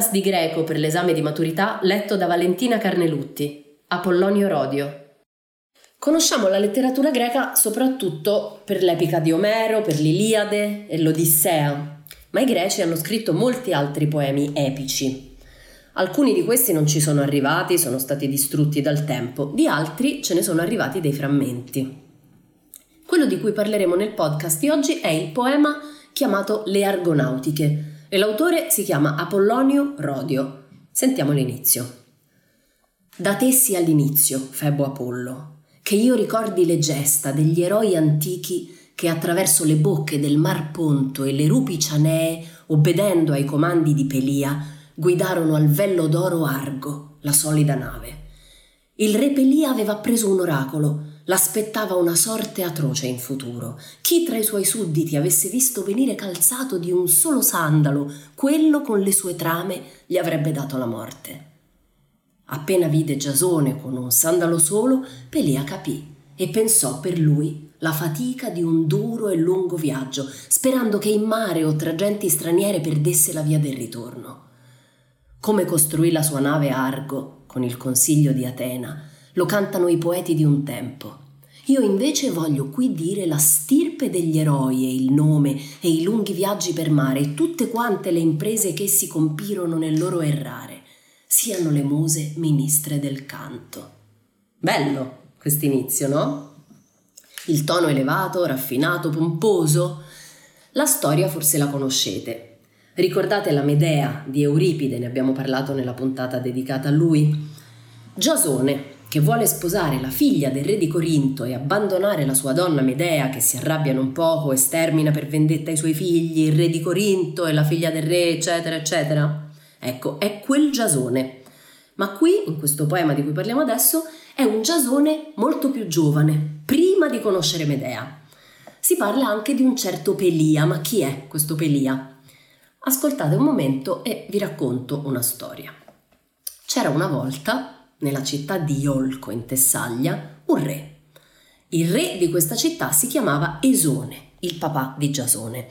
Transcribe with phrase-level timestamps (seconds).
[0.00, 5.16] Podcast di greco per l'esame di maturità letto da Valentina Carnelutti, Apollonio Rodio.
[5.98, 12.46] Conosciamo la letteratura greca soprattutto per l'epica di Omero, per l'Iliade e l'Odissea, ma i
[12.46, 15.36] greci hanno scritto molti altri poemi epici.
[15.94, 20.32] Alcuni di questi non ci sono arrivati, sono stati distrutti dal tempo, di altri ce
[20.32, 22.02] ne sono arrivati dei frammenti.
[23.04, 25.78] Quello di cui parleremo nel podcast di oggi è il poema
[26.14, 30.64] chiamato Le Argonautiche e l'autore si chiama Apollonio Rodio.
[30.90, 31.98] Sentiamo l'inizio.
[33.16, 39.08] Da te sia all'inizio, Febo Apollo, che io ricordi le gesta degli eroi antichi che
[39.08, 44.60] attraverso le bocche del Mar Ponto e le rupi cianee, obbedendo ai comandi di Pelia,
[44.92, 48.22] guidarono al vello d'oro Argo, la solida nave.
[48.96, 53.78] Il re Pelia aveva preso un oracolo, l'aspettava una sorte atroce in futuro.
[54.00, 58.98] Chi tra i suoi sudditi avesse visto venire calzato di un solo sandalo, quello con
[58.98, 61.44] le sue trame gli avrebbe dato la morte.
[62.46, 68.50] Appena vide Giasone con un sandalo solo, Pelia capì e pensò per lui la fatica
[68.50, 73.32] di un duro e lungo viaggio, sperando che in mare o tra genti straniere perdesse
[73.32, 74.48] la via del ritorno.
[75.38, 79.04] Come costruì la sua nave Argo, con il consiglio di Atena,
[79.34, 81.19] lo cantano i poeti di un tempo.
[81.70, 86.32] Io invece voglio qui dire la stirpe degli eroi e il nome e i lunghi
[86.32, 90.82] viaggi per mare e tutte quante le imprese che essi compirono nel loro errare,
[91.28, 93.90] siano le muse ministre del canto.
[94.58, 96.54] Bello quest'inizio, no?
[97.46, 100.02] Il tono elevato, raffinato, pomposo.
[100.72, 102.58] La storia forse la conoscete.
[102.94, 107.48] Ricordate la Medea di Euripide, ne abbiamo parlato nella puntata dedicata a lui?
[108.12, 112.80] Giasone, che vuole sposare la figlia del re di Corinto e abbandonare la sua donna
[112.80, 116.68] Medea, che si arrabbia non poco e stermina per vendetta i suoi figli, il re
[116.68, 119.48] di Corinto e la figlia del re, eccetera, eccetera.
[119.80, 121.40] Ecco, è quel Giasone.
[121.94, 126.60] Ma qui, in questo poema di cui parliamo adesso, è un Giasone molto più giovane,
[126.64, 128.20] prima di conoscere Medea.
[128.78, 132.16] Si parla anche di un certo Pelia, ma chi è questo Pelia?
[132.78, 135.74] Ascoltate un momento e vi racconto una storia.
[136.64, 140.94] C'era una volta, nella città di Iolco in Tessaglia, un re.
[141.68, 145.68] Il re di questa città si chiamava Esone, il papà di Giasone.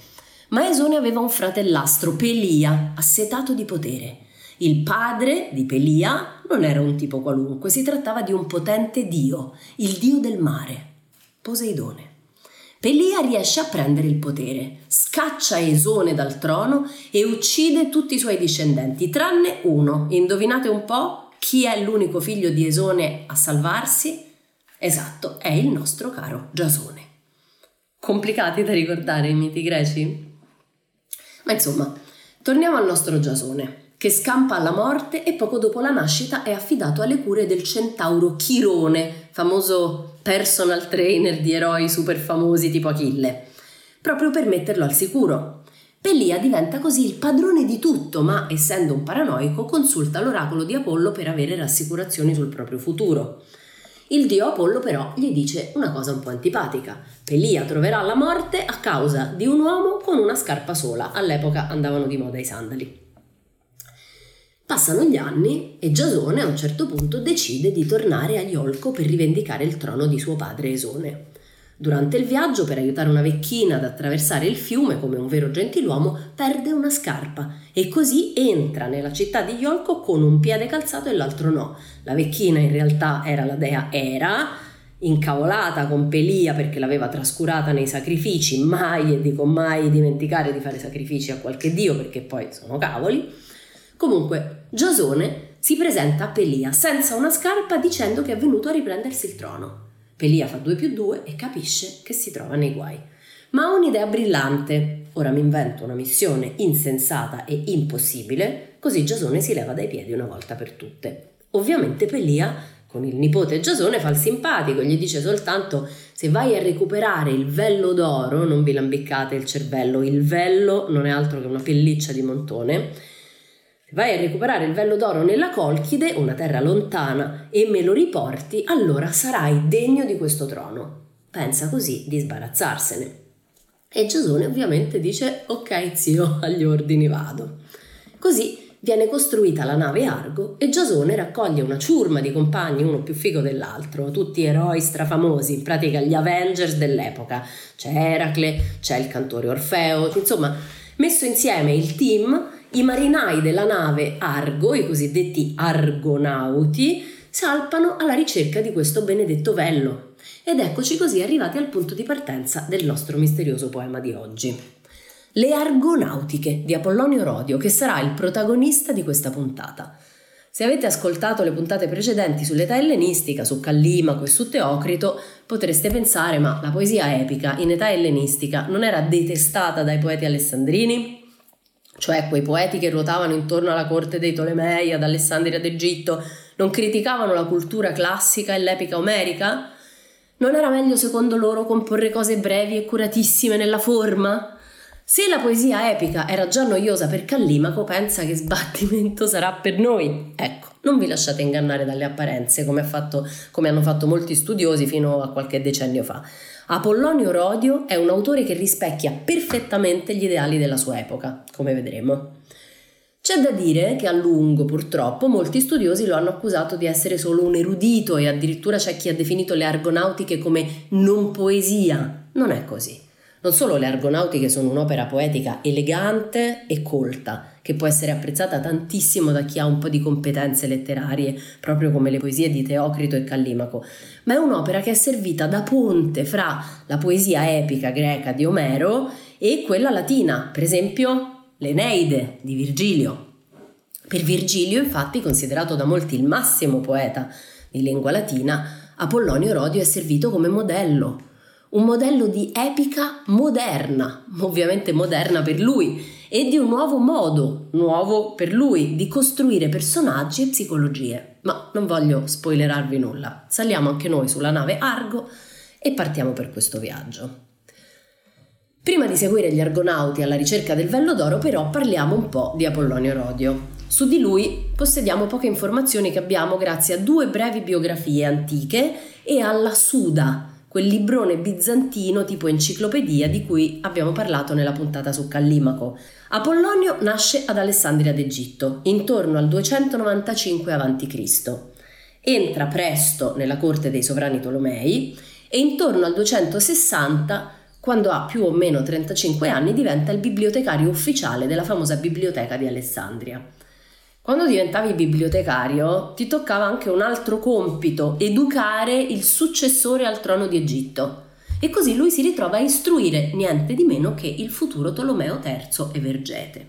[0.50, 4.28] Ma Esone aveva un fratellastro, Pelia, assetato di potere.
[4.58, 9.54] Il padre di Pelia non era un tipo qualunque, si trattava di un potente dio,
[9.78, 10.88] il dio del mare,
[11.42, 12.08] Poseidone.
[12.80, 18.38] Pelia riesce a prendere il potere, scaccia Esone dal trono e uccide tutti i suoi
[18.38, 20.08] discendenti, tranne uno.
[20.10, 24.26] Indovinate un po' chi è l'unico figlio di Esone a salvarsi?
[24.78, 27.08] Esatto, è il nostro caro Giasone.
[28.00, 30.38] Complicati da ricordare i miti greci?
[31.46, 31.94] Ma insomma,
[32.42, 37.02] torniamo al nostro Giasone, che scampa alla morte e poco dopo la nascita è affidato
[37.02, 43.48] alle cure del centauro Chirone, famoso personal trainer di eroi super famosi tipo Achille,
[44.02, 45.59] proprio per metterlo al sicuro.
[46.02, 51.12] Pelia diventa così il padrone di tutto, ma essendo un paranoico consulta l'oracolo di Apollo
[51.12, 53.44] per avere rassicurazioni sul proprio futuro.
[54.08, 57.00] Il dio Apollo però gli dice una cosa un po' antipatica.
[57.24, 61.12] Pelia troverà la morte a causa di un uomo con una scarpa sola.
[61.12, 63.08] All'epoca andavano di moda i sandali.
[64.66, 69.06] Passano gli anni e Giasone a un certo punto decide di tornare a Iolco per
[69.06, 71.29] rivendicare il trono di suo padre Esone.
[71.82, 76.18] Durante il viaggio, per aiutare una vecchina ad attraversare il fiume come un vero gentiluomo,
[76.36, 81.14] perde una scarpa e così entra nella città di Iolco con un piede calzato e
[81.14, 81.78] l'altro no.
[82.04, 84.50] La vecchina in realtà era la dea Era,
[84.98, 90.80] incavolata con Pelia perché l'aveva trascurata nei sacrifici, mai e dico mai dimenticare di fare
[90.80, 93.32] sacrifici a qualche dio perché poi sono cavoli.
[93.96, 99.28] Comunque, Giasone si presenta a Pelia senza una scarpa dicendo che è venuto a riprendersi
[99.28, 99.88] il trono.
[100.20, 103.00] Pelia fa 2 più 2 e capisce che si trova nei guai.
[103.52, 105.04] Ma ha un'idea brillante.
[105.14, 110.26] Ora mi invento una missione insensata e impossibile, così Giasone si leva dai piedi una
[110.26, 111.30] volta per tutte.
[111.52, 112.54] Ovviamente Pelia
[112.86, 117.46] con il nipote Giasone fa il simpatico, gli dice soltanto se vai a recuperare il
[117.46, 122.12] vello d'oro, non vi lambiccate il cervello, il vello non è altro che una pelliccia
[122.12, 122.90] di montone,
[123.92, 128.64] vai a recuperare il vello d'oro nella Colchide, una terra lontana, e me lo riporti,
[128.66, 130.98] allora sarai degno di questo trono.
[131.30, 133.20] Pensa così di sbarazzarsene.
[133.92, 137.58] E Giasone ovviamente dice ok zio, agli ordini vado.
[138.20, 143.14] Così viene costruita la nave Argo e Giasone raccoglie una ciurma di compagni, uno più
[143.14, 147.46] figo dell'altro, tutti eroi strafamosi, in pratica gli Avengers dell'epoca.
[147.76, 150.56] C'è Eracle, c'è il cantore Orfeo, insomma,
[150.98, 158.62] messo insieme il team, i marinai della nave Argo, i cosiddetti argonauti, salpano alla ricerca
[158.62, 160.14] di questo benedetto vello.
[160.44, 164.56] Ed eccoci così arrivati al punto di partenza del nostro misterioso poema di oggi.
[165.34, 169.98] Le Argonautiche di Apollonio Rodio, che sarà il protagonista di questa puntata.
[170.52, 176.40] Se avete ascoltato le puntate precedenti sull'età ellenistica, su Callimaco e su Teocrito, potreste pensare,
[176.40, 181.19] ma la poesia epica in età ellenistica non era detestata dai poeti alessandrini?
[182.00, 186.24] Cioè quei poeti che ruotavano intorno alla corte dei Tolomei, ad Alessandria d'Egitto,
[186.56, 189.72] non criticavano la cultura classica e l'epica omerica?
[190.38, 194.58] Non era meglio secondo loro comporre cose brevi e curatissime nella forma?
[195.04, 200.34] Se la poesia epica era già noiosa per Callimaco, pensa che sbattimento sarà per noi.
[200.36, 205.22] Ecco, non vi lasciate ingannare dalle apparenze, come, fatto, come hanno fatto molti studiosi fino
[205.22, 206.22] a qualche decennio fa.
[206.72, 212.34] Apollonio Rodio è un autore che rispecchia perfettamente gli ideali della sua epoca, come vedremo.
[213.20, 217.44] C'è da dire che a lungo, purtroppo, molti studiosi lo hanno accusato di essere solo
[217.44, 222.28] un erudito e addirittura c'è chi ha definito le argonautiche come non poesia.
[222.34, 223.02] Non è così.
[223.42, 229.32] Non solo le Argonautiche sono un'opera poetica elegante e colta, che può essere apprezzata tantissimo
[229.32, 233.24] da chi ha un po' di competenze letterarie, proprio come le poesie di Teocrito e
[233.24, 233.86] Callimaco,
[234.24, 239.12] ma è un'opera che è servita da ponte fra la poesia epica greca di Omero
[239.38, 243.34] e quella latina, per esempio l'Eneide di Virgilio.
[244.08, 247.30] Per Virgilio, infatti, considerato da molti il massimo poeta
[247.70, 251.28] di lingua latina, Apollonio Rodio è servito come modello
[251.70, 258.36] un modello di epica moderna, ovviamente moderna per lui, e di un nuovo modo, nuovo
[258.36, 261.40] per lui, di costruire personaggi e psicologie.
[261.42, 265.28] Ma non voglio spoilerarvi nulla, saliamo anche noi sulla nave Argo
[265.80, 267.48] e partiamo per questo viaggio.
[268.82, 272.66] Prima di seguire gli argonauti alla ricerca del vello d'oro, però, parliamo un po' di
[272.66, 273.78] Apollonio Rodio.
[273.88, 279.42] Su di lui possediamo poche informazioni che abbiamo grazie a due brevi biografie antiche e
[279.42, 285.98] alla Suda, quel librone bizantino tipo enciclopedia di cui abbiamo parlato nella puntata su Callimaco.
[286.30, 291.58] Apollonio nasce ad Alessandria d'Egitto, intorno al 295 a.C.
[292.22, 295.18] Entra presto nella corte dei sovrani Tolomei
[295.50, 301.48] e intorno al 260 quando ha più o meno 35 anni diventa il bibliotecario ufficiale
[301.48, 303.44] della famosa biblioteca di Alessandria.
[304.30, 310.56] Quando diventavi bibliotecario ti toccava anche un altro compito, educare il successore al trono di
[310.56, 311.24] Egitto.
[311.60, 315.68] E così lui si ritrova a istruire niente di meno che il futuro Tolomeo III
[315.94, 316.68] Evergete.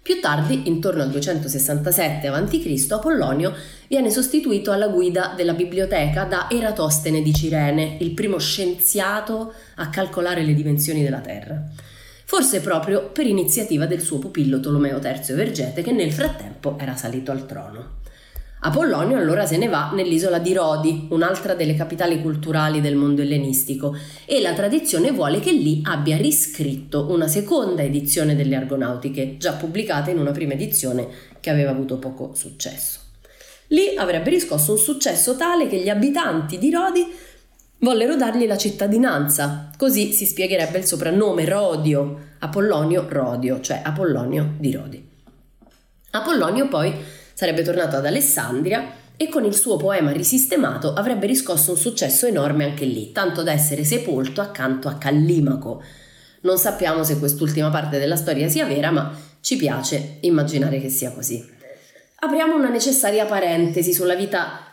[0.00, 3.52] Più tardi, intorno al 267 a.C., Apollonio
[3.88, 10.44] viene sostituito alla guida della biblioteca da Eratostene di Cirene, il primo scienziato a calcolare
[10.44, 11.90] le dimensioni della Terra
[12.32, 17.30] forse proprio per iniziativa del suo pupillo Tolomeo III Vergete che nel frattempo era salito
[17.30, 18.00] al trono.
[18.60, 23.94] Apollonio allora se ne va nell'isola di Rodi, un'altra delle capitali culturali del mondo ellenistico,
[24.24, 30.10] e la tradizione vuole che lì abbia riscritto una seconda edizione delle Argonautiche, già pubblicata
[30.10, 31.08] in una prima edizione
[31.38, 33.00] che aveva avuto poco successo.
[33.66, 37.06] Lì avrebbe riscosso un successo tale che gli abitanti di Rodi
[37.82, 44.72] vollero dargli la cittadinanza, così si spiegherebbe il soprannome Rodio, Apollonio Rodio, cioè Apollonio di
[44.72, 45.10] Rodi.
[46.10, 46.94] Apollonio poi
[47.32, 52.64] sarebbe tornato ad Alessandria e con il suo poema risistemato avrebbe riscosso un successo enorme
[52.64, 55.82] anche lì, tanto da essere sepolto accanto a Callimaco.
[56.42, 61.10] Non sappiamo se quest'ultima parte della storia sia vera, ma ci piace immaginare che sia
[61.10, 61.44] così.
[62.16, 64.71] Apriamo una necessaria parentesi sulla vita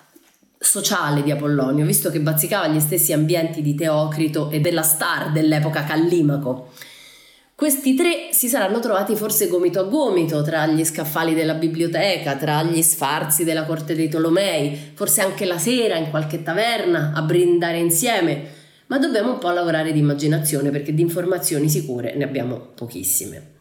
[0.59, 5.85] sociale di Apollonio, visto che bazzicava gli stessi ambienti di Teocrito e della star dell'epoca
[5.85, 6.71] Callimaco.
[7.55, 12.63] Questi tre si saranno trovati forse gomito a gomito tra gli scaffali della biblioteca, tra
[12.63, 17.79] gli sfarzi della corte dei Tolomei, forse anche la sera in qualche taverna a brindare
[17.79, 18.43] insieme,
[18.87, 23.58] ma dobbiamo un po' lavorare di immaginazione perché di informazioni sicure ne abbiamo pochissime.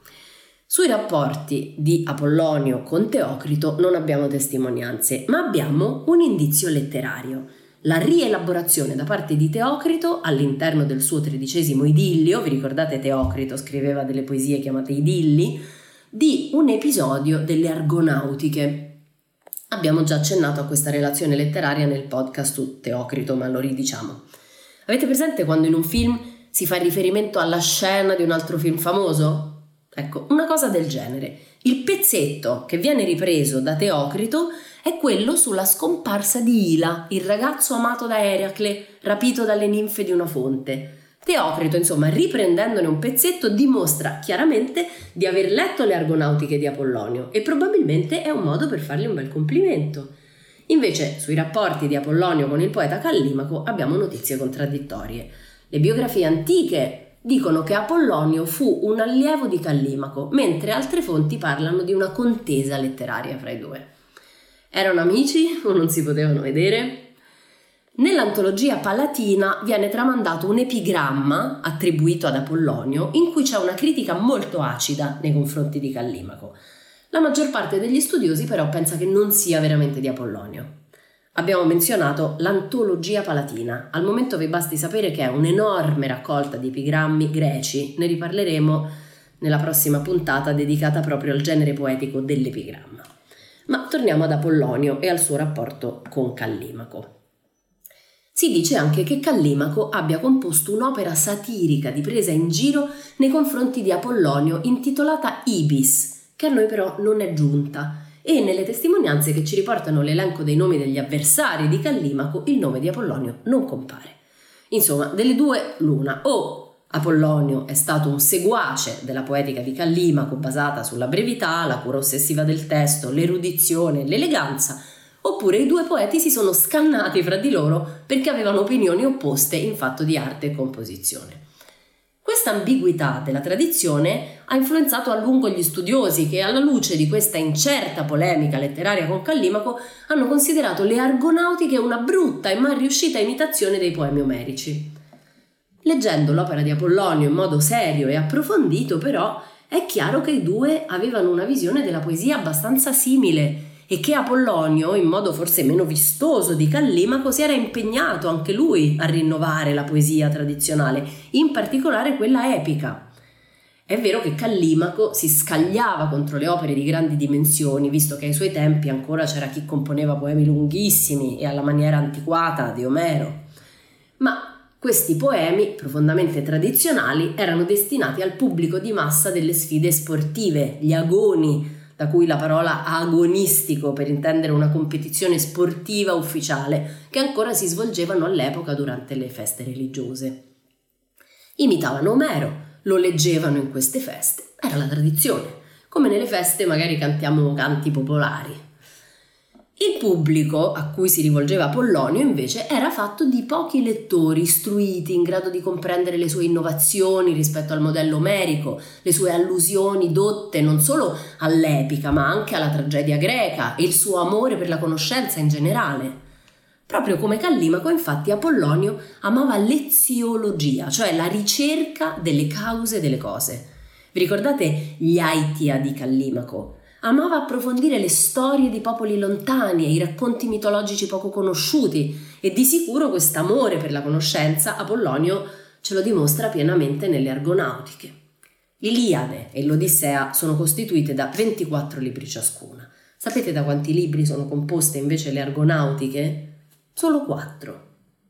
[0.70, 7.46] Sui rapporti di Apollonio con Teocrito non abbiamo testimonianze, ma abbiamo un indizio letterario.
[7.82, 14.02] La rielaborazione da parte di Teocrito all'interno del suo tredicesimo idillio, vi ricordate Teocrito scriveva
[14.02, 15.58] delle poesie chiamate idilli,
[16.10, 19.04] di un episodio delle Argonautiche.
[19.68, 24.20] Abbiamo già accennato a questa relazione letteraria nel podcast su Teocrito, ma lo ridiciamo.
[24.84, 26.20] Avete presente quando in un film
[26.50, 29.47] si fa riferimento alla scena di un altro film famoso?
[29.98, 31.38] Ecco, una cosa del genere.
[31.62, 34.50] Il pezzetto che viene ripreso da Teocrito
[34.80, 40.12] è quello sulla scomparsa di Ila, il ragazzo amato da Eracle, rapito dalle ninfe di
[40.12, 41.16] una fonte.
[41.24, 47.42] Teocrito, insomma, riprendendone un pezzetto, dimostra chiaramente di aver letto le argonautiche di Apollonio e
[47.42, 50.10] probabilmente è un modo per fargli un bel complimento.
[50.66, 55.28] Invece, sui rapporti di Apollonio con il poeta Callimaco abbiamo notizie contraddittorie.
[55.68, 61.82] Le biografie antiche dicono che Apollonio fu un allievo di Callimaco, mentre altre fonti parlano
[61.82, 63.88] di una contesa letteraria fra i due.
[64.70, 67.02] Erano amici o non si potevano vedere?
[67.96, 74.62] Nell'antologia palatina viene tramandato un epigramma attribuito ad Apollonio in cui c'è una critica molto
[74.62, 76.56] acida nei confronti di Callimaco.
[77.10, 80.77] La maggior parte degli studiosi però pensa che non sia veramente di Apollonio.
[81.38, 83.90] Abbiamo menzionato l'antologia palatina.
[83.92, 87.94] Al momento vi basti sapere che è un'enorme raccolta di epigrammi greci.
[87.96, 88.88] Ne riparleremo
[89.38, 93.04] nella prossima puntata dedicata proprio al genere poetico dell'epigramma.
[93.66, 97.20] Ma torniamo ad Apollonio e al suo rapporto con Callimaco.
[98.32, 103.82] Si dice anche che Callimaco abbia composto un'opera satirica di presa in giro nei confronti
[103.82, 109.42] di Apollonio intitolata Ibis, che a noi però non è giunta e nelle testimonianze che
[109.42, 114.16] ci riportano l'elenco dei nomi degli avversari di Callimaco il nome di Apollonio non compare.
[114.68, 120.82] Insomma, delle due l'una, o Apollonio è stato un seguace della poetica di Callimaco basata
[120.82, 124.78] sulla brevità, la cura ossessiva del testo, l'erudizione, l'eleganza,
[125.22, 129.74] oppure i due poeti si sono scannati fra di loro perché avevano opinioni opposte in
[129.74, 131.46] fatto di arte e composizione.
[132.40, 137.36] Questa ambiguità della tradizione ha influenzato a lungo gli studiosi che, alla luce di questa
[137.36, 143.78] incerta polemica letteraria con Callimaco, hanno considerato le Argonautiche una brutta e mal riuscita imitazione
[143.78, 144.88] dei poemi omerici.
[145.82, 150.84] Leggendo l'opera di Apollonio in modo serio e approfondito, però, è chiaro che i due
[150.86, 156.52] avevano una visione della poesia abbastanza simile e che Apollonio, in modo forse meno vistoso
[156.52, 162.54] di Callimaco, si era impegnato anche lui a rinnovare la poesia tradizionale, in particolare quella
[162.54, 163.10] epica.
[163.86, 168.34] È vero che Callimaco si scagliava contro le opere di grandi dimensioni, visto che ai
[168.34, 173.44] suoi tempi ancora c'era chi componeva poemi lunghissimi e alla maniera antiquata di Omero.
[174.18, 180.92] Ma questi poemi, profondamente tradizionali, erano destinati al pubblico di massa delle sfide sportive, gli
[180.92, 187.66] agoni, da cui la parola agonistico per intendere una competizione sportiva ufficiale che ancora si
[187.66, 190.44] svolgevano all'epoca durante le feste religiose.
[191.56, 195.56] Imitavano Omero, lo leggevano in queste feste, era la tradizione,
[195.88, 198.67] come nelle feste magari cantiamo canti popolari.
[199.80, 205.22] Il pubblico a cui si rivolgeva Apollonio invece era fatto di pochi lettori istruiti in
[205.22, 210.80] grado di comprendere le sue innovazioni rispetto al modello omerico, le sue allusioni dotte non
[210.80, 215.46] solo all'epica ma anche alla tragedia greca e il suo amore per la conoscenza in
[215.46, 216.26] generale.
[216.84, 223.68] Proprio come Callimaco, infatti, Apollonio amava l'eziologia, cioè la ricerca delle cause delle cose.
[224.10, 226.77] Vi ricordate gli Aitia di Callimaco?
[227.00, 232.64] Amava approfondire le storie di popoli lontani e i racconti mitologici poco conosciuti e di
[232.64, 235.44] sicuro quest'amore per la conoscenza Apollonio
[235.80, 238.12] ce lo dimostra pienamente nelle Argonautiche.
[238.78, 242.88] L'Iliade e l'Odissea sono costituite da 24 libri ciascuna.
[243.16, 246.52] Sapete da quanti libri sono composte invece le Argonautiche?
[246.92, 247.86] Solo quattro.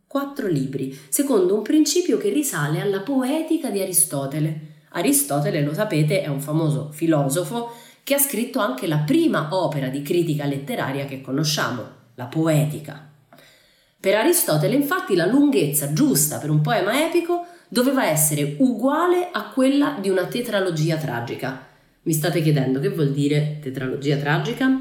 [0.06, 4.76] Quattro libri, secondo un principio che risale alla poetica di Aristotele.
[4.90, 7.70] Aristotele, lo sapete, è un famoso filosofo
[8.08, 11.82] che ha scritto anche la prima opera di critica letteraria che conosciamo,
[12.14, 13.06] la Poetica.
[14.00, 19.98] Per Aristotele, infatti, la lunghezza giusta per un poema epico doveva essere uguale a quella
[20.00, 21.66] di una tetralogia tragica.
[22.04, 24.80] Mi state chiedendo che vuol dire tetralogia tragica?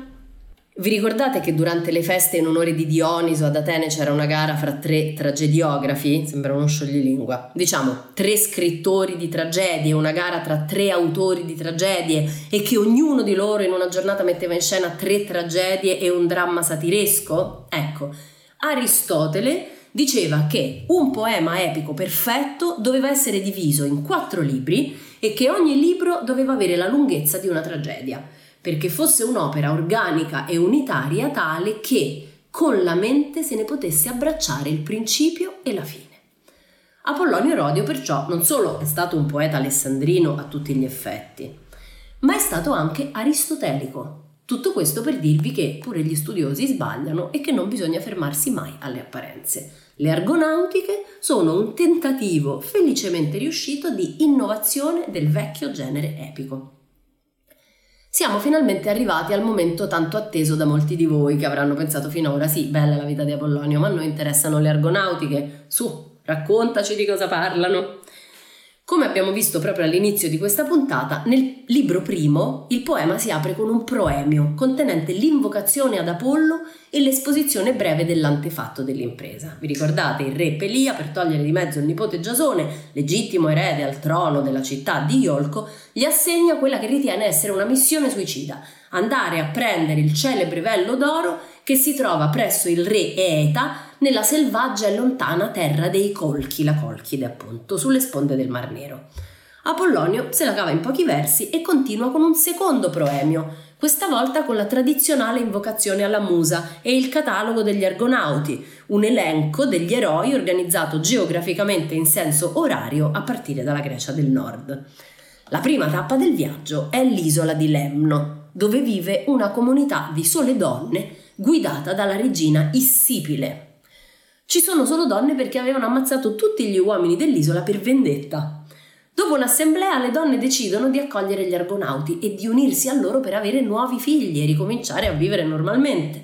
[0.80, 4.56] Vi ricordate che durante le feste in onore di Dioniso ad Atene c'era una gara
[4.56, 6.28] fra tre tragediografi?
[6.28, 7.50] Sembra uno scioglilingua.
[7.52, 13.24] Diciamo, tre scrittori di tragedie, una gara tra tre autori di tragedie e che ognuno
[13.24, 17.66] di loro in una giornata metteva in scena tre tragedie e un dramma satiresco?
[17.70, 18.14] Ecco,
[18.58, 25.50] Aristotele diceva che un poema epico perfetto doveva essere diviso in quattro libri e che
[25.50, 28.24] ogni libro doveva avere la lunghezza di una tragedia,
[28.62, 34.70] perché fosse un'opera organica e unitaria tale che con la mente se ne potesse abbracciare
[34.70, 36.06] il principio e la fine.
[37.04, 41.58] Apollonio Rodio perciò non solo è stato un poeta alessandrino a tutti gli effetti,
[42.20, 47.42] ma è stato anche aristotelico, tutto questo per dirvi che pure gli studiosi sbagliano e
[47.42, 49.74] che non bisogna fermarsi mai alle apparenze.
[49.96, 56.77] Le argonautiche sono un tentativo felicemente riuscito di innovazione del vecchio genere epico.
[58.18, 62.48] Siamo finalmente arrivati al momento tanto atteso da molti di voi che avranno pensato finora
[62.48, 65.66] sì, bella la vita di Apollonio, ma a noi interessano le argonautiche.
[65.68, 68.00] Su, raccontaci di cosa parlano.
[68.90, 73.54] Come abbiamo visto proprio all'inizio di questa puntata, nel libro primo il poema si apre
[73.54, 79.58] con un proemio contenente l'invocazione ad Apollo e l'esposizione breve dell'antefatto dell'impresa.
[79.60, 84.00] Vi ricordate il re Pelia per togliere di mezzo il nipote Giasone, legittimo erede al
[84.00, 89.40] trono della città di Iolco, gli assegna quella che ritiene essere una missione suicida, andare
[89.40, 94.88] a prendere il celebre vello d'oro che si trova presso il re Eeta nella selvaggia
[94.88, 99.06] e lontana terra dei Colchi, la Colchide appunto, sulle sponde del Mar Nero.
[99.64, 104.44] Apollonio se la cava in pochi versi e continua con un secondo proemio, questa volta
[104.44, 110.34] con la tradizionale invocazione alla musa e il catalogo degli argonauti, un elenco degli eroi
[110.34, 114.86] organizzato geograficamente in senso orario a partire dalla Grecia del Nord.
[115.50, 120.56] La prima tappa del viaggio è l'isola di Lemno, dove vive una comunità di sole
[120.58, 123.67] donne guidata dalla regina Issipile,
[124.48, 128.64] ci sono solo donne perché avevano ammazzato tutti gli uomini dell'isola per vendetta.
[129.14, 133.34] Dopo un'assemblea le donne decidono di accogliere gli argonauti e di unirsi a loro per
[133.34, 136.24] avere nuovi figli e ricominciare a vivere normalmente.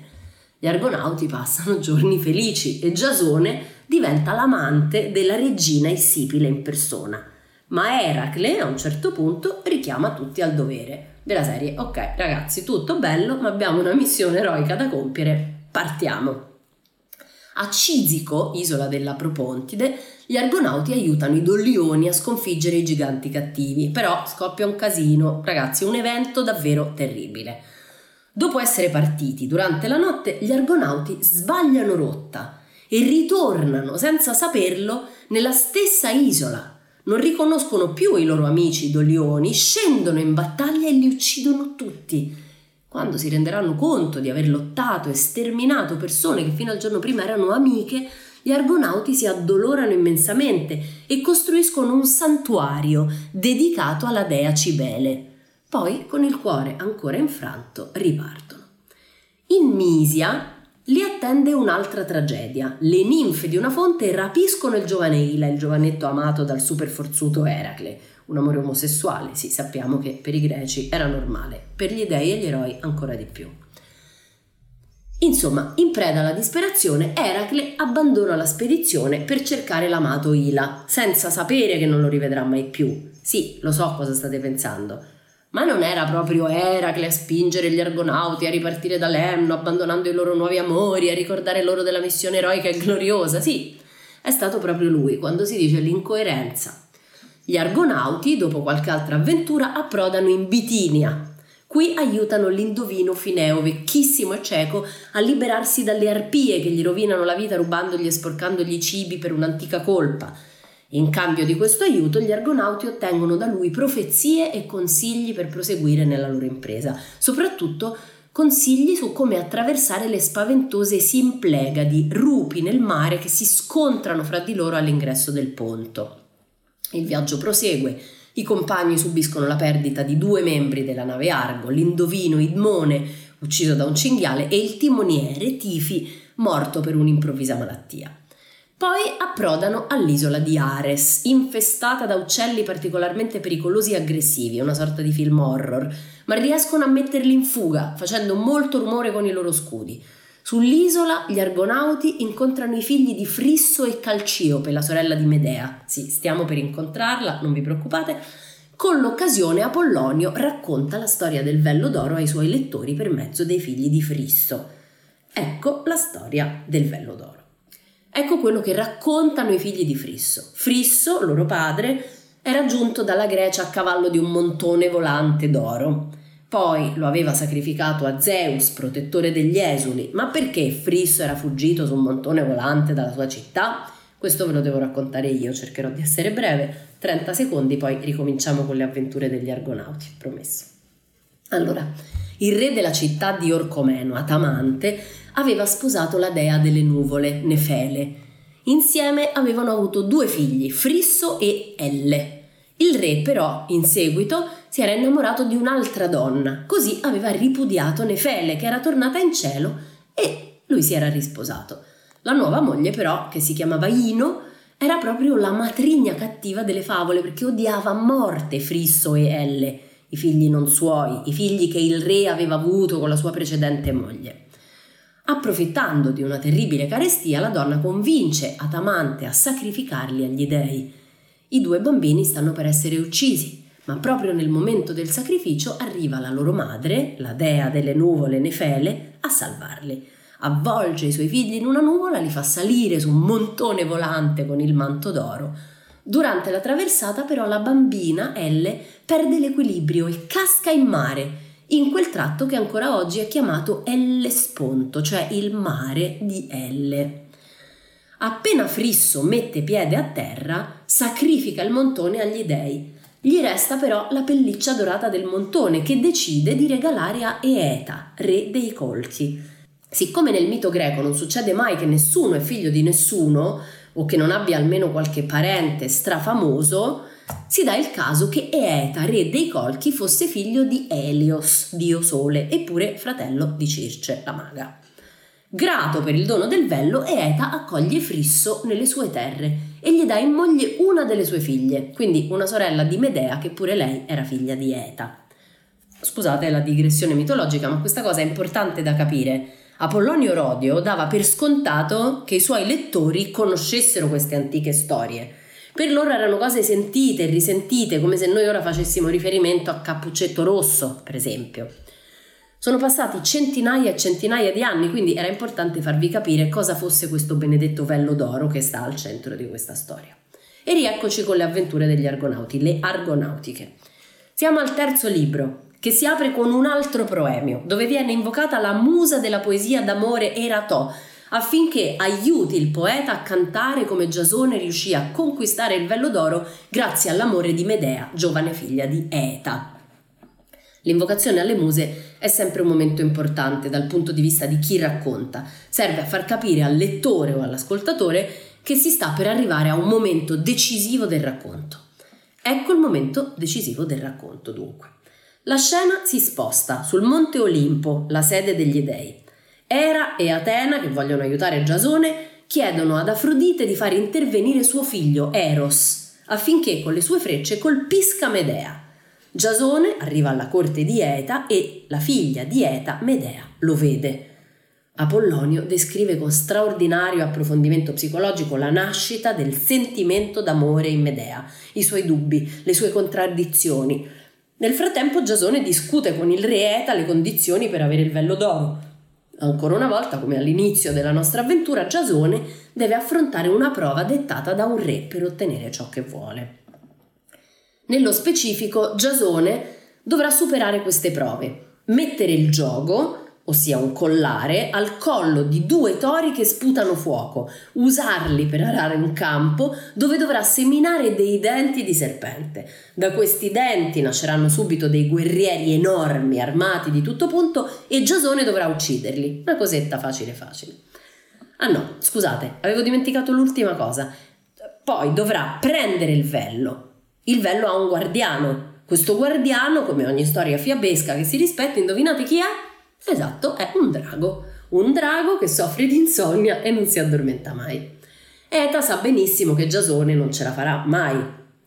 [0.58, 7.22] Gli argonauti passano giorni felici e Giasone diventa l'amante della regina Issipile in persona.
[7.68, 12.98] Ma Eracle a un certo punto richiama tutti al dovere della serie ok ragazzi tutto
[12.98, 16.52] bello ma abbiamo una missione eroica da compiere, partiamo.
[17.56, 19.96] A Cisico, isola della Propontide,
[20.26, 25.84] gli argonauti aiutano i dollioni a sconfiggere i giganti cattivi, però scoppia un casino, ragazzi,
[25.84, 27.62] un evento davvero terribile.
[28.32, 35.52] Dopo essere partiti durante la notte, gli argonauti sbagliano rotta e ritornano senza saperlo nella
[35.52, 36.76] stessa isola.
[37.04, 42.42] Non riconoscono più i loro amici dolioni, scendono in battaglia e li uccidono tutti
[42.94, 47.24] quando si renderanno conto di aver lottato e sterminato persone che fino al giorno prima
[47.24, 48.08] erano amiche,
[48.40, 55.26] gli argonauti si addolorano immensamente e costruiscono un santuario dedicato alla dea Cibele.
[55.68, 58.62] Poi, con il cuore ancora infranto, ripartono.
[59.46, 60.52] In Misia
[60.84, 62.76] li attende un'altra tragedia.
[62.78, 67.98] Le ninfe di una fonte rapiscono il giovane Ila, il giovanetto amato dal superforzuto Eracle
[68.26, 72.38] un amore omosessuale, sì, sappiamo che per i greci era normale, per gli dei e
[72.38, 73.50] gli eroi ancora di più.
[75.18, 81.78] Insomma, in preda alla disperazione, Eracle abbandona la spedizione per cercare l'amato Ila, senza sapere
[81.78, 83.10] che non lo rivedrà mai più.
[83.22, 85.02] Sì, lo so cosa state pensando,
[85.50, 90.14] ma non era proprio Eracle a spingere gli argonauti a ripartire da Lemno, abbandonando i
[90.14, 93.40] loro nuovi amori, a ricordare loro della missione eroica e gloriosa?
[93.40, 93.78] Sì,
[94.20, 96.83] è stato proprio lui, quando si dice l'incoerenza
[97.46, 101.34] gli argonauti, dopo qualche altra avventura, approdano in Bitinia.
[101.66, 107.34] Qui aiutano l'indovino Fineo, vecchissimo e cieco, a liberarsi dalle arpie che gli rovinano la
[107.34, 110.34] vita rubandogli e sporcandogli i cibi per un'antica colpa.
[110.90, 116.06] In cambio di questo aiuto, gli argonauti ottengono da lui profezie e consigli per proseguire
[116.06, 117.94] nella loro impresa, soprattutto
[118.32, 124.54] consigli su come attraversare le spaventose simplegadi, rupi nel mare che si scontrano fra di
[124.54, 126.23] loro all'ingresso del ponto.
[126.92, 128.00] Il viaggio prosegue.
[128.34, 133.04] I compagni subiscono la perdita di due membri della nave Argo, l'indovino Idmone,
[133.40, 138.16] ucciso da un cinghiale, e il timoniere Tifi, morto per un'improvvisa malattia.
[138.76, 145.12] Poi approdano all'isola di Ares, infestata da uccelli particolarmente pericolosi e aggressivi, una sorta di
[145.12, 145.94] film horror,
[146.26, 150.02] ma riescono a metterli in fuga, facendo molto rumore con i loro scudi.
[150.46, 155.84] Sull'isola gli argonauti incontrano i figli di Frisso e Calciope, la sorella di Medea.
[155.86, 158.20] Sì, stiamo per incontrarla, non vi preoccupate.
[158.76, 163.58] Con l'occasione Apollonio racconta la storia del vello d'oro ai suoi lettori per mezzo dei
[163.58, 164.68] figli di Frisso.
[165.32, 167.42] Ecco la storia del vello d'oro.
[168.10, 170.50] Ecco quello che raccontano i figli di Frisso.
[170.52, 172.06] Frisso, loro padre,
[172.42, 176.10] era giunto dalla Grecia a cavallo di un montone volante d'oro.
[176.54, 181.94] Poi lo aveva sacrificato a Zeus, protettore degli esuli, ma perché Frisso era fuggito su
[181.94, 183.90] un montone volante dalla sua città?
[184.16, 188.76] Questo ve lo devo raccontare io, cercherò di essere breve, 30 secondi, poi ricominciamo con
[188.76, 190.66] le avventure degli Argonauti, promesso.
[191.48, 191.92] Allora,
[192.36, 194.96] il re della città di Orcomeno, Atamante,
[195.32, 198.14] aveva sposato la dea delle nuvole, Nefele.
[198.66, 202.42] Insieme avevano avuto due figli, Frisso e Elle.
[202.76, 208.56] Il re però, in seguito, si era innamorato di un'altra donna, così aveva ripudiato Nefele,
[208.56, 209.76] che era tornata in cielo,
[210.12, 211.82] e lui si era risposato.
[212.22, 214.40] La nuova moglie però, che si chiamava Ino,
[214.76, 220.16] era proprio la matrigna cattiva delle favole perché odiava a morte Frisso e Elle, i
[220.16, 224.46] figli non suoi, i figli che il re aveva avuto con la sua precedente moglie.
[225.26, 230.92] Approfittando di una terribile carestia, la donna convince Atamante a sacrificarli agli dei.
[231.54, 236.30] I due bambini stanno per essere uccisi ma proprio nel momento del sacrificio arriva la
[236.30, 240.08] loro madre, la dea delle nuvole Nefele, a salvarli.
[240.40, 244.60] Avvolge i suoi figli in una nuvola, li fa salire su un montone volante con
[244.60, 245.54] il manto d'oro.
[246.02, 252.08] Durante la traversata però la bambina, Elle, perde l'equilibrio e casca in mare, in quel
[252.08, 257.22] tratto che ancora oggi è chiamato Ellesponto, cioè il mare di Elle.
[258.18, 264.22] Appena Frisso mette piede a terra, sacrifica il montone agli dei gli resta però la
[264.22, 269.42] pelliccia dorata del montone che decide di regalare a Eeta, re dei colchi.
[269.90, 273.60] Siccome nel mito greco non succede mai che nessuno è figlio di nessuno,
[273.94, 277.06] o che non abbia almeno qualche parente strafamoso,
[277.48, 282.48] si dà il caso che Eeta, re dei colchi, fosse figlio di Elios, dio sole,
[282.48, 284.78] eppure fratello di Circe, la maga.
[285.48, 290.16] Grato per il dono del vello, Eeta accoglie Frisso nelle sue terre e gli dà
[290.16, 294.24] in moglie una delle sue figlie, quindi una sorella di Medea che pure lei era
[294.24, 295.18] figlia di Eta.
[296.00, 299.46] Scusate la digressione mitologica, ma questa cosa è importante da capire.
[299.76, 305.30] Apollonio Rodio dava per scontato che i suoi lettori conoscessero queste antiche storie.
[305.74, 310.44] Per loro erano cose sentite e risentite, come se noi ora facessimo riferimento a Cappuccetto
[310.44, 311.68] Rosso, per esempio.
[312.64, 317.34] Sono passati centinaia e centinaia di anni, quindi era importante farvi capire cosa fosse questo
[317.34, 320.16] benedetto vello d'oro che sta al centro di questa storia.
[320.64, 323.74] E rieccoci con le avventure degli Argonauti, le Argonautiche.
[324.32, 328.72] Siamo al terzo libro, che si apre con un altro proemio, dove viene invocata la
[328.72, 330.90] musa della poesia d'amore Eratò,
[331.32, 337.10] affinché aiuti il poeta a cantare come Giasone riuscì a conquistare il vello d'oro grazie
[337.10, 339.72] all'amore di Medea, giovane figlia di Eta.
[340.86, 345.46] L'invocazione alle muse è sempre un momento importante dal punto di vista di chi racconta,
[345.68, 348.26] serve a far capire al lettore o all'ascoltatore
[348.62, 351.80] che si sta per arrivare a un momento decisivo del racconto.
[352.40, 354.88] Ecco il momento decisivo del racconto, dunque.
[355.42, 359.22] La scena si sposta sul monte Olimpo, la sede degli dei.
[359.66, 365.30] Era e Atena, che vogliono aiutare Giasone, chiedono ad Afrodite di far intervenire suo figlio
[365.30, 368.83] Eros, affinché con le sue frecce colpisca Medea.
[369.36, 374.28] Giasone arriva alla corte di Eta e la figlia di Eta, Medea, lo vede.
[374.94, 382.04] Apollonio descrive con straordinario approfondimento psicologico la nascita del sentimento d'amore in Medea, i suoi
[382.04, 384.06] dubbi, le sue contraddizioni.
[384.58, 388.78] Nel frattempo Giasone discute con il re Eta le condizioni per avere il vello d'oro.
[389.40, 392.40] Ancora una volta, come all'inizio della nostra avventura, Giasone
[392.72, 396.62] deve affrontare una prova dettata da un re per ottenere ciò che vuole.
[397.86, 405.42] Nello specifico, Giasone dovrà superare queste prove, mettere il gioco, ossia un collare, al collo
[405.42, 411.38] di due tori che sputano fuoco, usarli per arare un campo dove dovrà seminare dei
[411.40, 412.66] denti di serpente.
[412.94, 418.66] Da questi denti nasceranno subito dei guerrieri enormi, armati di tutto punto, e Giasone dovrà
[418.66, 419.42] ucciderli.
[419.46, 420.72] Una cosetta facile facile.
[421.58, 424.10] Ah no, scusate, avevo dimenticato l'ultima cosa.
[424.82, 426.93] Poi dovrà prendere il vello,
[427.24, 428.72] il vello ha un guardiano.
[428.86, 433.10] Questo guardiano, come ogni storia fiabesca che si rispetta, indovinate chi è?
[433.10, 434.44] Esatto, è un drago.
[434.70, 437.92] Un drago che soffre di insonnia e non si addormenta mai.
[438.48, 441.16] Eta sa benissimo che Giasone non ce la farà mai.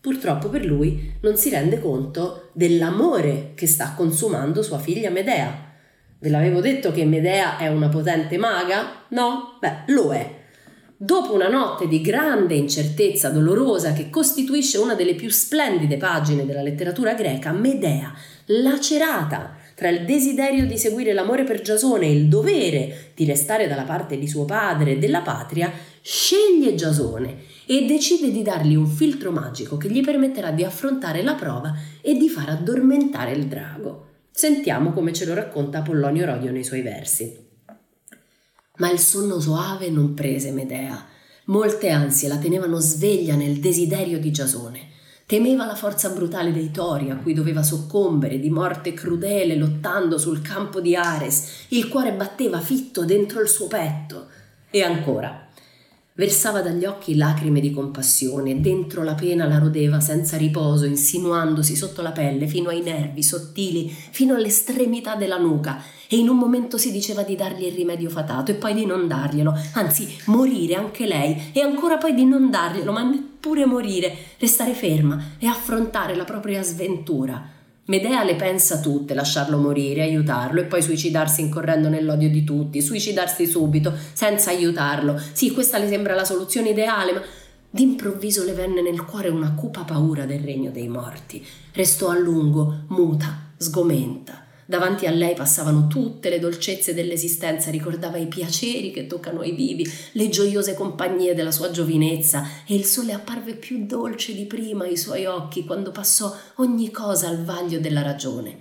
[0.00, 5.66] Purtroppo per lui non si rende conto dell'amore che sta consumando sua figlia Medea.
[6.20, 9.04] Ve l'avevo detto che Medea è una potente maga?
[9.08, 9.56] No?
[9.60, 10.36] Beh, lo è.
[11.00, 16.60] Dopo una notte di grande incertezza dolorosa che costituisce una delle più splendide pagine della
[16.60, 18.12] letteratura greca, Medea,
[18.46, 23.84] lacerata tra il desiderio di seguire l'amore per Giasone e il dovere di restare dalla
[23.84, 25.70] parte di suo padre e della patria,
[26.02, 31.34] sceglie Giasone e decide di dargli un filtro magico che gli permetterà di affrontare la
[31.34, 34.06] prova e di far addormentare il drago.
[34.32, 37.46] Sentiamo come ce lo racconta Apollonio Rodio nei suoi versi.
[38.78, 41.04] Ma il sonno soave non prese Medea.
[41.46, 44.86] Molte ansie la tenevano sveglia nel desiderio di Giasone.
[45.26, 50.40] Temeva la forza brutale dei tori a cui doveva soccombere di morte crudele lottando sul
[50.42, 51.66] campo di Ares.
[51.68, 54.28] Il cuore batteva fitto dentro il suo petto.
[54.70, 55.47] E ancora,
[56.18, 62.02] Versava dagli occhi lacrime di compassione, dentro la pena la rodeva senza riposo, insinuandosi sotto
[62.02, 66.90] la pelle fino ai nervi sottili, fino all'estremità della nuca, e in un momento si
[66.90, 71.52] diceva di dargli il rimedio fatato e poi di non darglielo, anzi morire anche lei,
[71.52, 76.64] e ancora poi di non darglielo, ma neppure morire, restare ferma e affrontare la propria
[76.64, 77.57] sventura.
[77.88, 83.46] Medea le pensa tutte, lasciarlo morire, aiutarlo e poi suicidarsi incorrendo nell'odio di tutti, suicidarsi
[83.46, 85.18] subito, senza aiutarlo.
[85.32, 87.22] Sì, questa le sembra la soluzione ideale, ma
[87.70, 91.42] d'improvviso le venne nel cuore una cupa paura del regno dei morti.
[91.72, 94.47] Restò a lungo, muta, sgomenta.
[94.70, 99.90] Davanti a lei passavano tutte le dolcezze dell'esistenza, ricordava i piaceri che toccano ai vivi,
[100.12, 104.98] le gioiose compagnie della sua giovinezza e il sole apparve più dolce di prima ai
[104.98, 108.58] suoi occhi quando passò ogni cosa al vaglio della ragione.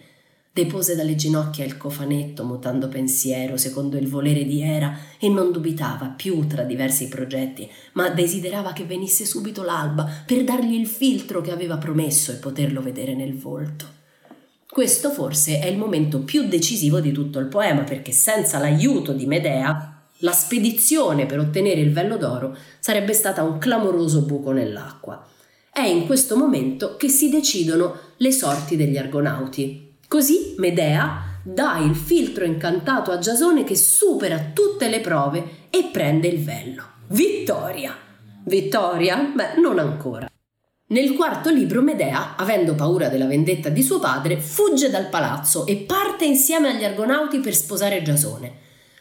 [0.54, 6.06] Depose dalle ginocchia il cofanetto mutando pensiero secondo il volere di Era e non dubitava
[6.06, 11.52] più tra diversi progetti, ma desiderava che venisse subito l'alba per dargli il filtro che
[11.52, 13.97] aveva promesso e poterlo vedere nel volto.
[14.78, 19.26] Questo forse è il momento più decisivo di tutto il poema, perché senza l'aiuto di
[19.26, 25.28] Medea, la spedizione per ottenere il vello d'oro sarebbe stata un clamoroso buco nell'acqua.
[25.72, 29.96] È in questo momento che si decidono le sorti degli argonauti.
[30.08, 36.28] Così Medea dà il filtro incantato a Giasone che supera tutte le prove e prende
[36.28, 36.84] il vello.
[37.08, 37.98] Vittoria!
[38.46, 39.32] Vittoria?
[39.34, 40.27] Beh, non ancora.
[40.90, 45.76] Nel quarto libro Medea, avendo paura della vendetta di suo padre, fugge dal palazzo e
[45.76, 48.54] parte insieme agli argonauti per sposare Giasone.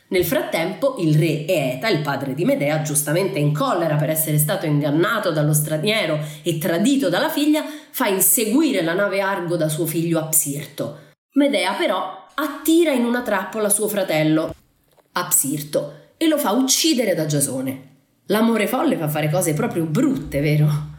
[0.08, 4.66] Nel frattempo il re Eeta, il padre di Medea, giustamente in collera per essere stato
[4.66, 10.18] ingannato dallo straniero e tradito dalla figlia, fa inseguire la nave Argo da suo figlio
[10.18, 10.98] Apsirto.
[11.34, 14.52] Medea però attira in una trappola suo fratello,
[15.12, 17.94] Apsirto, e lo fa uccidere da Giasone.
[18.26, 20.94] L'amore folle fa fare cose proprio brutte, vero?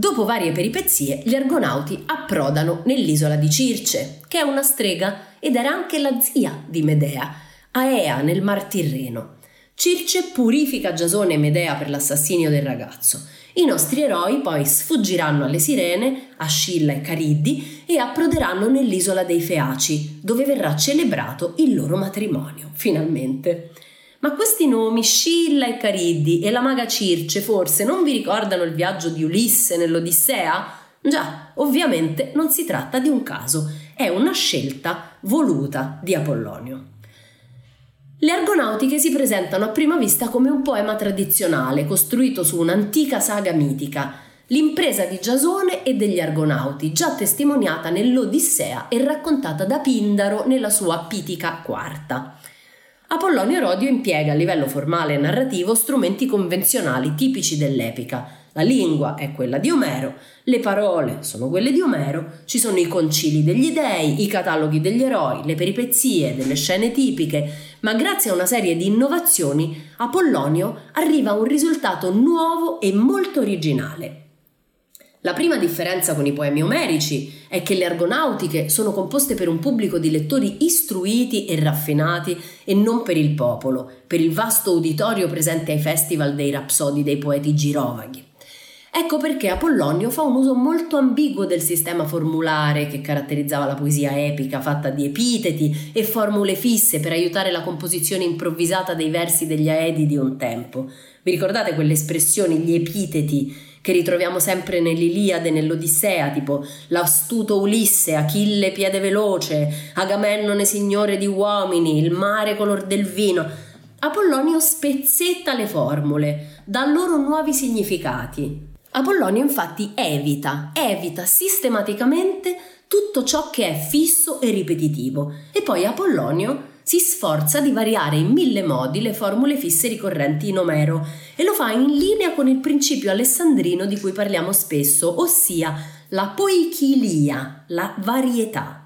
[0.00, 5.68] Dopo varie peripezie, gli argonauti approdano nell'isola di Circe, che è una strega ed era
[5.68, 7.30] anche la zia di Medea,
[7.72, 9.36] Aea nel Mar Tirreno.
[9.74, 13.20] Circe purifica Giasone e Medea per l'assassinio del ragazzo.
[13.56, 19.42] I nostri eroi poi sfuggiranno alle sirene, a Scilla e Cariddi e approderanno nell'isola dei
[19.42, 23.72] Feaci, dove verrà celebrato il loro matrimonio, finalmente.
[24.20, 28.74] Ma questi nomi, Scilla e Cariddi e la maga Circe, forse non vi ricordano il
[28.74, 30.78] viaggio di Ulisse nell'Odissea?
[31.00, 36.88] Già, ovviamente non si tratta di un caso, è una scelta voluta di Apollonio.
[38.18, 43.52] Le Argonautiche si presentano a prima vista come un poema tradizionale costruito su un'antica saga
[43.52, 44.12] mitica,
[44.48, 51.06] l'impresa di Giasone e degli Argonauti, già testimoniata nell'Odissea e raccontata da Pindaro nella sua
[51.08, 52.39] Pitica quarta.
[53.12, 58.28] Apollonio Rodio impiega a livello formale e narrativo strumenti convenzionali tipici dell'epica.
[58.52, 62.86] La lingua è quella di Omero, le parole sono quelle di Omero, ci sono i
[62.86, 68.34] concili degli dei, i cataloghi degli eroi, le peripezie, delle scene tipiche, ma grazie a
[68.34, 74.29] una serie di innovazioni Apollonio arriva a un risultato nuovo e molto originale.
[75.22, 79.58] La prima differenza con i poemi omerici è che le argonautiche sono composte per un
[79.58, 85.28] pubblico di lettori istruiti e raffinati e non per il popolo, per il vasto uditorio
[85.28, 88.24] presente ai festival dei rapsodi dei poeti girovaghi.
[88.92, 94.18] Ecco perché Apollonio fa un uso molto ambiguo del sistema formulare che caratterizzava la poesia
[94.18, 99.68] epica, fatta di epiteti e formule fisse per aiutare la composizione improvvisata dei versi degli
[99.68, 100.90] Aedi di un tempo.
[101.22, 103.68] Vi ricordate quelle espressioni, gli epiteti?
[103.80, 111.98] Che ritroviamo sempre nell'Iliade nell'Odissea, tipo l'astuto Ulisse, Achille piede veloce, Agamennone signore di uomini,
[111.98, 113.46] il mare color del vino.
[114.00, 118.68] Apollonio spezzetta le formule, dà loro nuovi significati.
[118.92, 122.56] Apollonio infatti evita, evita sistematicamente
[122.88, 128.28] tutto ciò che è fisso e ripetitivo e poi Apollonio si sforza di variare in
[128.28, 132.58] mille modi le formule fisse ricorrenti in Omero e lo fa in linea con il
[132.58, 135.74] principio alessandrino di cui parliamo spesso, ossia
[136.08, 138.84] la poichilia, la varietà.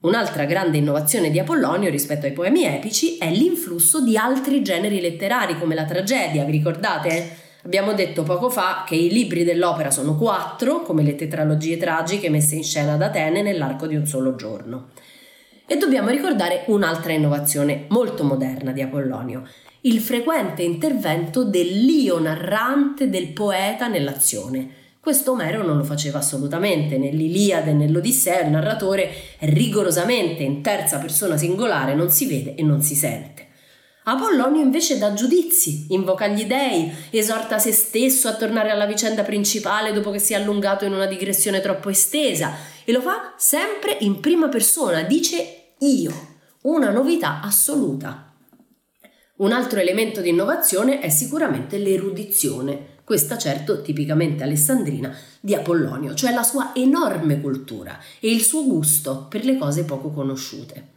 [0.00, 5.58] Un'altra grande innovazione di Apollonio rispetto ai poemi epici è l'influsso di altri generi letterari
[5.58, 7.46] come la tragedia, vi ricordate?
[7.64, 12.54] Abbiamo detto poco fa che i libri dell'opera sono quattro, come le tetralogie tragiche messe
[12.54, 14.90] in scena ad Atene nell'arco di un solo giorno.
[15.70, 19.46] E dobbiamo ricordare un'altra innovazione molto moderna di Apollonio,
[19.82, 24.70] il frequente intervento dell'io narrante del poeta nell'azione.
[24.98, 30.96] Questo Omero non lo faceva assolutamente, nell'Iliade e nell'Odissea il narratore è rigorosamente in terza
[30.96, 33.48] persona singolare, non si vede e non si sente.
[34.04, 39.92] Apollonio invece dà giudizi, invoca gli dei, esorta se stesso a tornare alla vicenda principale
[39.92, 42.54] dopo che si è allungato in una digressione troppo estesa
[42.86, 46.12] e lo fa sempre in prima persona, dice io,
[46.62, 48.32] una novità assoluta.
[49.36, 56.32] Un altro elemento di innovazione è sicuramente l'erudizione, questa certo tipicamente alessandrina di Apollonio, cioè
[56.32, 60.96] la sua enorme cultura e il suo gusto per le cose poco conosciute.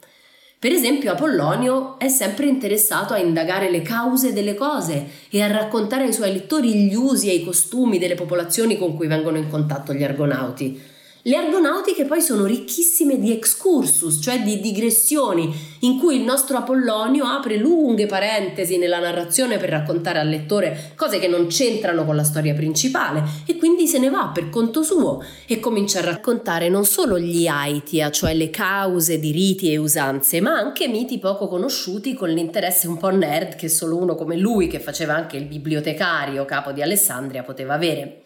[0.58, 6.04] Per esempio, Apollonio è sempre interessato a indagare le cause delle cose e a raccontare
[6.06, 9.94] ai suoi lettori gli usi e i costumi delle popolazioni con cui vengono in contatto
[9.94, 10.80] gli argonauti.
[11.24, 17.26] Le argonautiche poi sono ricchissime di excursus, cioè di digressioni, in cui il nostro Apollonio
[17.26, 22.24] apre lunghe parentesi nella narrazione per raccontare al lettore cose che non c'entrano con la
[22.24, 26.86] storia principale e quindi se ne va per conto suo e comincia a raccontare non
[26.86, 32.16] solo gli Aitia, cioè le cause di riti e usanze, ma anche miti poco conosciuti
[32.16, 36.46] con l'interesse un po' nerd che solo uno come lui, che faceva anche il bibliotecario
[36.46, 38.21] capo di Alessandria, poteva avere.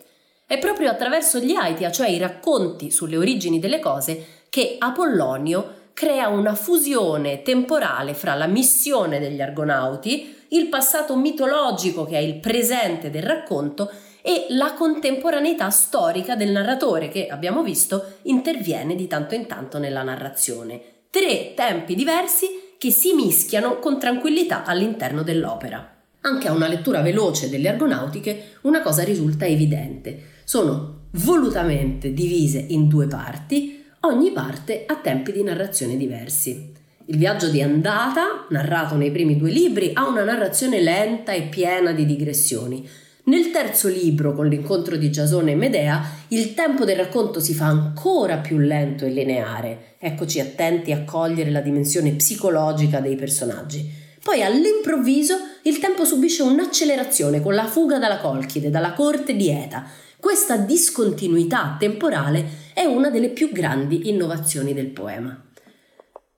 [0.47, 6.27] È proprio attraverso gli Aitia, cioè i racconti sulle origini delle cose, che Apollonio crea
[6.27, 13.09] una fusione temporale fra la missione degli Argonauti, il passato mitologico che è il presente
[13.09, 13.89] del racconto
[14.21, 20.03] e la contemporaneità storica del narratore che, abbiamo visto, interviene di tanto in tanto nella
[20.03, 20.79] narrazione.
[21.09, 25.91] Tre tempi diversi che si mischiano con tranquillità all'interno dell'opera.
[26.21, 32.87] Anche a una lettura veloce delle Argonautiche una cosa risulta evidente sono volutamente divise in
[32.87, 36.71] due parti, ogni parte ha tempi di narrazione diversi.
[37.07, 41.91] Il viaggio di andata, narrato nei primi due libri, ha una narrazione lenta e piena
[41.91, 42.87] di digressioni.
[43.25, 47.65] Nel terzo libro, con l'incontro di Giasone e Medea, il tempo del racconto si fa
[47.65, 49.95] ancora più lento e lineare.
[49.97, 54.03] Eccoci attenti a cogliere la dimensione psicologica dei personaggi.
[54.21, 59.87] Poi all'improvviso il tempo subisce un'accelerazione con la fuga dalla Colchide, dalla corte di Eta,
[60.25, 65.39] questa discontinuità temporale è una delle più grandi innovazioni del poema.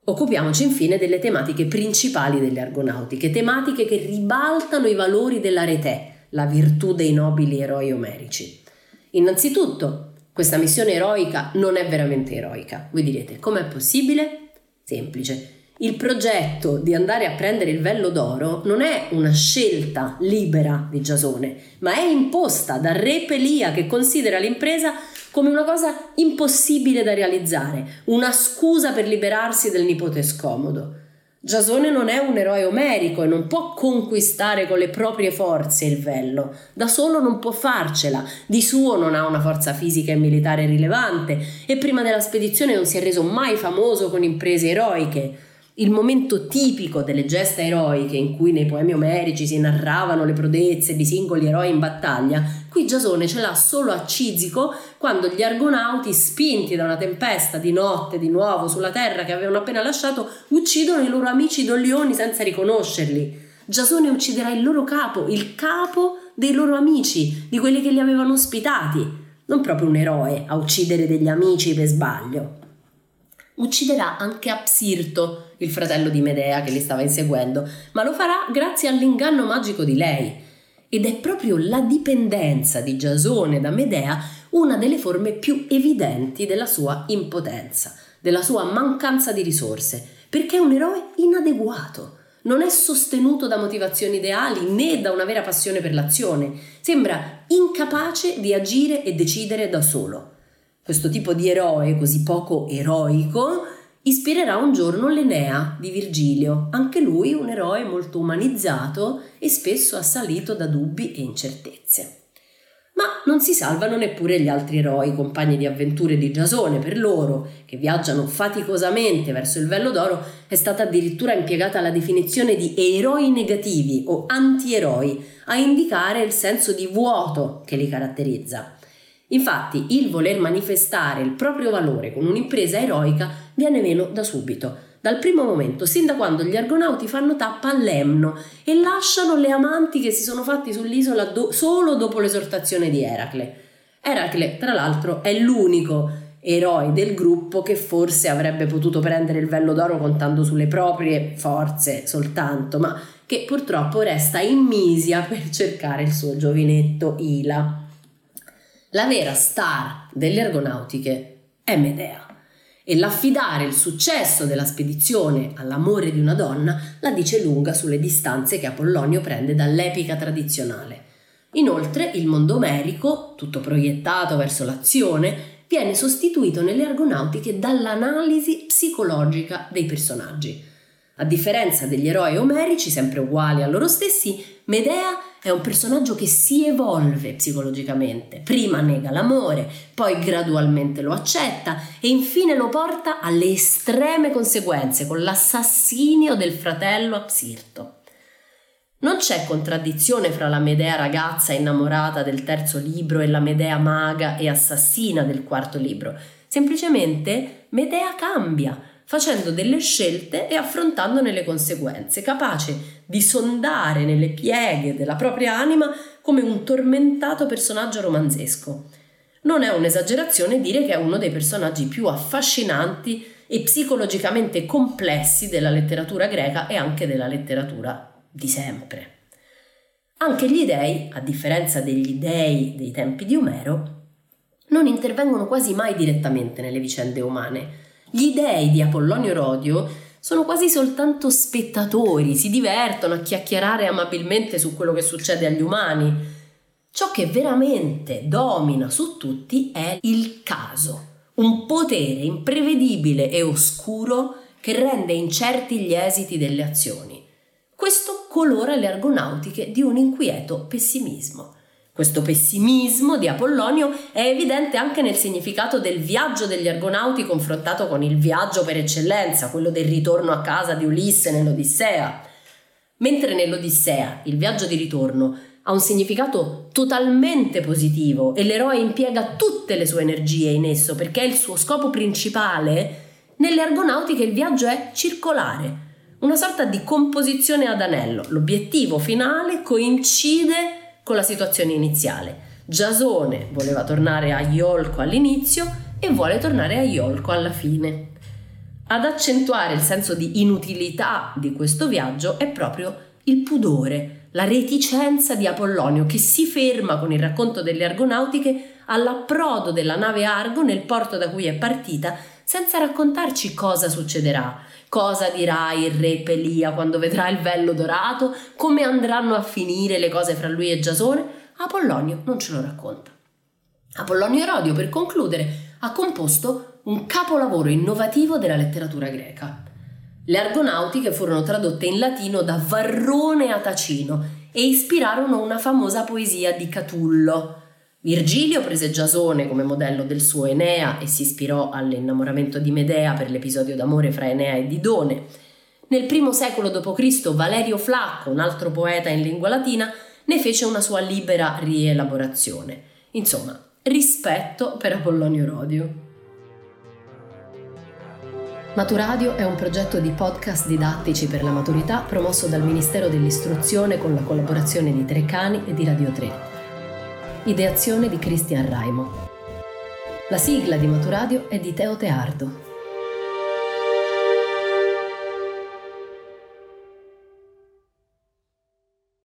[0.04, 6.46] Occupiamoci infine delle tematiche principali delle argonautiche, tematiche che ribaltano i valori della retè, la
[6.46, 8.62] virtù dei nobili eroi omerici.
[9.12, 12.90] Innanzitutto, questa missione eroica non è veramente eroica.
[12.92, 14.50] Voi direte, com'è possibile?
[14.84, 15.57] Semplice.
[15.80, 21.02] Il progetto di andare a prendere il vello d'oro non è una scelta libera di
[21.02, 24.94] Giasone, ma è imposta da Re Pelia che considera l'impresa
[25.30, 30.96] come una cosa impossibile da realizzare, una scusa per liberarsi del nipote scomodo.
[31.40, 36.02] Giasone non è un eroe omerico e non può conquistare con le proprie forze il
[36.02, 40.66] vello, da solo non può farcela, di suo non ha una forza fisica e militare
[40.66, 41.38] rilevante
[41.68, 45.46] e prima della spedizione non si è reso mai famoso con imprese eroiche
[45.80, 50.96] il momento tipico delle gesta eroiche in cui nei poemi omerici si narravano le prodezze
[50.96, 56.14] di singoli eroi in battaglia, qui Giasone ce l'ha solo a Cizico quando gli argonauti,
[56.14, 61.04] spinti da una tempesta di notte di nuovo sulla terra che avevano appena lasciato, uccidono
[61.04, 63.46] i loro amici doglioni senza riconoscerli.
[63.64, 68.34] Giasone ucciderà il loro capo, il capo dei loro amici, di quelli che li avevano
[68.34, 69.06] ospitati.
[69.46, 72.57] Non proprio un eroe a uccidere degli amici per sbaglio
[73.58, 78.90] ucciderà anche Apsirto, il fratello di Medea che li stava inseguendo, ma lo farà grazie
[78.90, 80.46] all'inganno magico di lei.
[80.90, 84.20] Ed è proprio la dipendenza di Giasone da Medea
[84.52, 90.60] una delle forme più evidenti della sua impotenza, della sua mancanza di risorse, perché è
[90.60, 92.18] un eroe inadeguato.
[92.44, 96.54] Non è sostenuto da motivazioni ideali né da una vera passione per l'azione.
[96.80, 100.37] Sembra incapace di agire e decidere da solo.
[100.88, 103.66] Questo tipo di eroe così poco eroico
[104.04, 110.54] ispirerà un giorno l'Enea di Virgilio, anche lui un eroe molto umanizzato e spesso assalito
[110.56, 112.20] da dubbi e incertezze.
[112.94, 117.50] Ma non si salvano neppure gli altri eroi, compagni di avventure di Giasone, per loro,
[117.66, 123.30] che viaggiano faticosamente verso il vello d'oro, è stata addirittura impiegata la definizione di eroi
[123.30, 128.77] negativi o antieroi, a indicare il senso di vuoto che li caratterizza.
[129.30, 135.20] Infatti il voler manifestare il proprio valore con un'impresa eroica viene meno da subito, dal
[135.20, 140.00] primo momento, sin da quando gli argonauti fanno tappa a Lemno e lasciano le amanti
[140.00, 143.56] che si sono fatti sull'isola do- solo dopo l'esortazione di Eracle.
[144.02, 146.10] Eracle, tra l'altro, è l'unico
[146.40, 152.08] eroe del gruppo che forse avrebbe potuto prendere il vello d'oro contando sulle proprie forze
[152.08, 157.87] soltanto, ma che purtroppo resta in misia per cercare il suo giovinetto Ila.
[158.98, 162.26] La vera star delle argonautiche è Medea
[162.84, 168.58] e l'affidare il successo della spedizione all'amore di una donna la dice lunga sulle distanze
[168.58, 171.04] che Apollonio prende dall'epica tradizionale.
[171.52, 179.86] Inoltre il mondo omerico, tutto proiettato verso l'azione, viene sostituito nelle argonautiche dall'analisi psicologica dei
[179.86, 180.60] personaggi.
[181.18, 186.28] A differenza degli eroi omerici, sempre uguali a loro stessi, Medea è un personaggio che
[186.28, 188.42] si evolve psicologicamente.
[188.44, 195.24] Prima nega l'amore, poi gradualmente lo accetta e infine lo porta alle estreme conseguenze con
[195.24, 198.02] l'assassinio del fratello Apsirto.
[199.00, 204.36] Non c'è contraddizione fra la Medea ragazza innamorata del terzo libro e la Medea maga
[204.38, 206.14] e assassina del quarto libro.
[206.48, 214.94] Semplicemente Medea cambia, facendo delle scelte e affrontandone le conseguenze, capace di sondare nelle pieghe
[214.94, 215.90] della propria anima
[216.22, 218.90] come un tormentato personaggio romanzesco.
[219.44, 225.70] Non è un'esagerazione dire che è uno dei personaggi più affascinanti e psicologicamente complessi della
[225.70, 229.12] letteratura greca e anche della letteratura di sempre.
[230.18, 233.96] Anche gli dei, a differenza degli dei dei tempi di Omero,
[234.70, 237.86] non intervengono quasi mai direttamente nelle vicende umane.
[238.12, 239.88] Gli dei di Apollonio Rodio
[240.28, 246.14] sono quasi soltanto spettatori, si divertono a chiacchierare amabilmente su quello che succede agli umani.
[246.92, 254.74] Ciò che veramente domina su tutti è il caso, un potere imprevedibile e oscuro che
[254.78, 257.26] rende incerti gli esiti delle azioni.
[257.74, 261.54] Questo colora le argonautiche di un inquieto pessimismo.
[261.98, 268.04] Questo pessimismo di Apollonio è evidente anche nel significato del viaggio degli Argonauti confrontato con
[268.04, 272.22] il viaggio per eccellenza, quello del ritorno a casa di Ulisse nell'Odissea.
[272.98, 279.76] Mentre nell'Odissea il viaggio di ritorno ha un significato totalmente positivo e l'eroe impiega tutte
[279.76, 283.06] le sue energie in esso perché è il suo scopo principale,
[283.38, 285.78] nelle Argonautiche il viaggio è circolare,
[286.20, 288.24] una sorta di composizione ad anello.
[288.28, 292.36] L'obiettivo finale coincide con la situazione iniziale.
[292.66, 295.66] Giasone voleva tornare a Iolco all'inizio
[296.00, 298.10] e vuole tornare a Iolco alla fine.
[298.88, 302.94] Ad accentuare il senso di inutilità di questo viaggio è proprio
[303.24, 309.72] il pudore, la reticenza di Apollonio che si ferma con il racconto delle Argonautiche all'approdo
[309.72, 314.60] della nave Argo nel porto da cui è partita senza raccontarci cosa succederà,
[314.90, 320.10] cosa dirà il re Pelia quando vedrà il vello dorato, come andranno a finire le
[320.10, 321.26] cose fra lui e Giasone.
[321.58, 323.12] Apollonio non ce lo racconta.
[323.94, 329.64] Apollonio Erodio, per concludere, ha composto un capolavoro innovativo della letteratura greca.
[330.26, 336.54] Le Argonautiche furono tradotte in latino da Varrone a Tacino e ispirarono una famosa poesia
[336.54, 337.57] di Catullo,
[338.08, 343.30] Virgilio prese Giasone come modello del suo Enea e si ispirò all'innamoramento di Medea per
[343.30, 345.26] l'episodio d'amore fra Enea e Didone.
[345.90, 347.34] Nel primo secolo d.C.
[347.34, 349.92] Valerio Flacco, un altro poeta in lingua latina,
[350.24, 352.82] ne fece una sua libera rielaborazione.
[353.12, 355.94] Insomma, rispetto per Apollonio Rodio.
[358.74, 364.14] Maturadio è un progetto di podcast didattici per la maturità promosso dal Ministero dell'Istruzione con
[364.14, 366.57] la collaborazione di Treccani e di Radio 3.
[367.48, 369.10] Ideazione di Cristian Raimo.
[370.30, 372.67] La sigla di Maturadio è di Teo Teardo.